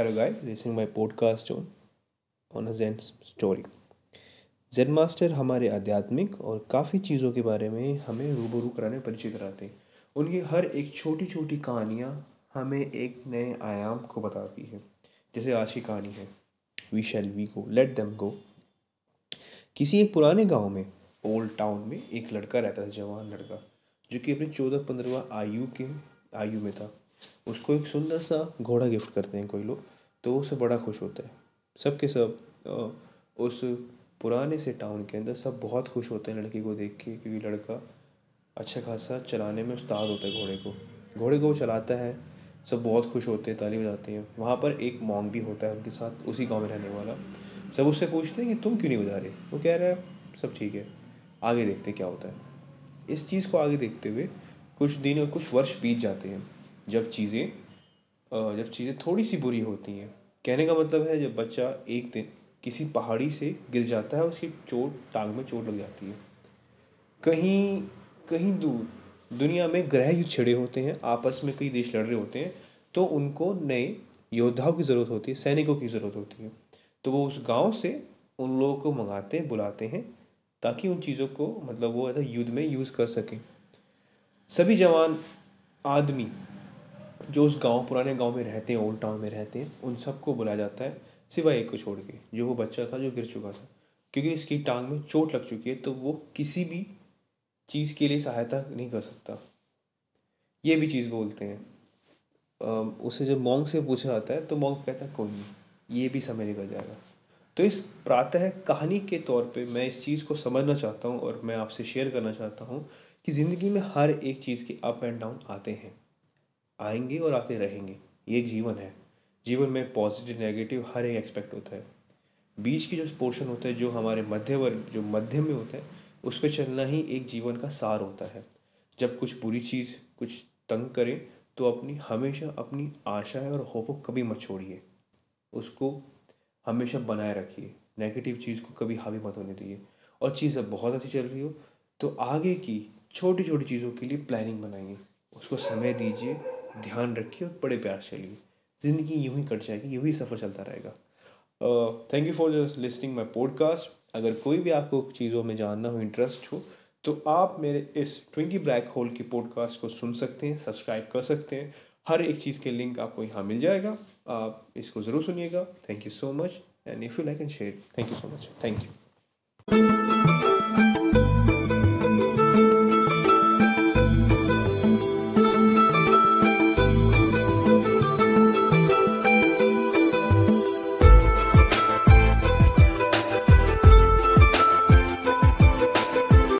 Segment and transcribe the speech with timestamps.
[0.00, 1.66] Hello guys, listening my podcast on
[2.50, 2.96] on a Zen
[3.28, 3.62] story.
[4.72, 9.64] Zen master हमारे आध्यात्मिक और काफ़ी चीज़ों के बारे में हमें रूबरू कराने परिचय कराते
[9.64, 9.72] हैं।
[10.16, 12.10] उनकी हर एक छोटी छोटी कहानियाँ
[12.54, 14.82] हमें एक नए आयाम को बताती है।
[15.34, 16.28] जैसे आज की कहानी है
[16.92, 18.30] we shall we go let them go
[19.76, 20.84] किसी एक पुराने गाँव में
[21.26, 23.62] ओल्ड टाउन में एक लड़का रहता था जवान लड़का
[24.10, 25.88] जो कि अपने चौदह पंद्रहवा आयु के
[26.38, 26.92] आयु में था।
[27.48, 29.84] उसको एक सुंदर सा घोड़ा गिफ्ट करते हैं कोई लोग।
[30.26, 31.30] तो वो उससे बड़ा खुश होता है।
[31.78, 32.38] सब के सब
[33.36, 33.60] उस
[34.20, 37.46] पुराने से टाउन के अंदर सब बहुत खुश होते हैं लड़की को देख के, क्योंकि
[37.48, 37.74] लड़का
[38.56, 40.72] अच्छा खासा चलाने में उस्ताद होता है घोड़े को।
[41.16, 42.16] घोड़े को वो चलाता है,
[42.70, 45.76] सब बहुत खुश होते हैं, ताली बजाते हैं। वहाँ पर एक मॉन्ग भी होता है
[45.76, 47.16] उनके साथ, उसी गाँव में रहने वाला।
[47.72, 49.30] सब उससे पूछते हैं कि तुम क्यों नहीं बजा रहे?
[49.52, 50.04] वो कह रहा है,
[50.42, 50.86] सब ठीक है,
[51.42, 52.34] आगे देखते क्या होता है।
[53.10, 54.28] इस चीज़ को आगे देखते हुए
[54.78, 56.42] कुछ दिन और कुछ वर्ष बीत जाते हैं,
[56.88, 57.52] जब चीज़ें
[58.32, 60.14] जब चीज़ें थोड़ी सी बुरी होती हैं।
[60.46, 62.28] कहने का मतलब है जब बच्चा एक दिन
[62.64, 66.14] किसी पहाड़ी से गिर जाता है, उसकी चोट, टांग में चोट लग जाती है।
[67.22, 67.82] कहीं
[68.28, 68.88] कहीं दूर
[69.32, 72.54] दुनिया में ग्रह युद्ध छिड़े होते हैं, आपस में कई देश लड़ रहे होते हैं
[72.94, 73.96] तो उनको नए
[74.32, 76.50] योद्धाओं की ज़रूरत होती है, सैनिकों की ज़रूरत होती है।
[77.04, 77.90] तो वो उस गाँव से
[78.38, 80.02] उन लोगों को मंगाते हैं बुलाते हैं,
[80.62, 83.40] ताकि उन चीज़ों को मतलब वो ऐसा युद्ध में यूज़ कर सकें।
[84.50, 85.18] सभी जवान,
[85.84, 86.26] आदमी
[87.30, 90.34] जो उस गाँव, पुराने गाँव में रहते हैं ओल्ड टाउन में रहते हैं, उन सबको
[90.34, 91.00] बुलाया जाता है
[91.32, 93.68] सिवाय एक को छोड़ के, जो वो बच्चा था, जो गिर चुका था।
[94.14, 96.86] क्योंकि इसकी टांग में चोट लग चुकी है तो वो किसी भी
[97.68, 99.38] चीज़ के लिए सहायता नहीं कर सकता।
[100.64, 101.64] ये भी चीज़ बोलते हैं।
[103.00, 105.44] उसे जब मोंग से पूछा जाता है तो मोंग कहता है, कोई नहीं,
[105.90, 106.96] ये भी समय निकल जाएगा।
[107.56, 111.40] तो इस प्रातः कहानी के तौर पे मैं इस चीज़ को समझना चाहता हूँ और
[111.44, 112.84] मैं आपसे शेयर करना चाहता हूँ
[113.26, 115.94] कि ज़िंदगी में हर एक चीज़ के अप एंड डाउन आते हैं।
[116.80, 117.96] आएँगे और आते रहेंगे।
[118.28, 118.94] ये एक जीवन है।
[119.46, 121.84] जीवन में पॉजिटिव नेगेटिव हर एक एक्सपेक्ट होता है।
[122.60, 125.84] बीच की जो पोर्शन होता है, जो हमारे मध्य वर्ग जो मध्य में होता है,
[126.24, 128.46] उस पर चलना ही एक जीवन का सार होता है।
[128.98, 129.88] जब कुछ बुरी चीज़,
[130.18, 134.82] कुछ तंग करे तो अपनी, हमेशा अपनी आशाएँ और होप को कभी मत छोड़िए।
[135.52, 136.02] उसको
[136.66, 139.82] हमेशा बनाए रखिए। नेगेटिव चीज़ को कभी हावी मत होने दीजिए।
[140.20, 141.54] और चीज़ अब बहुत अच्छी चल रही हो
[142.00, 144.96] तो आगे की छोटी छोटी चीज़ों के लिए प्लानिंग बनाइए।
[145.32, 146.36] उसको समय दीजिए।
[146.82, 148.36] ध्यान रखिए और बड़े प्यार से चलिए।
[148.82, 150.90] ज़िंदगी यूँ ही कट जाएगी, यूँ ही सफ़र चलता रहेगा।
[152.12, 156.52] Thank you for listening my podcast अगर कोई भी आपको चीज़ों में जानना हो इंटरेस्ट
[156.52, 156.62] हो
[157.04, 161.22] तो आप मेरे इस ट्विंकी ब्लैक होल की पॉडकास्ट को सुन सकते हैं सब्सक्राइब कर
[161.22, 161.74] सकते हैं।
[162.06, 163.96] हर एक चीज़ के लिंक आपको यहाँ मिल जाएगा।
[164.28, 168.10] आप इसको ज़रूर सुनिएगा। Thank you so much and if you like and share thank
[168.10, 168.95] you so much thank you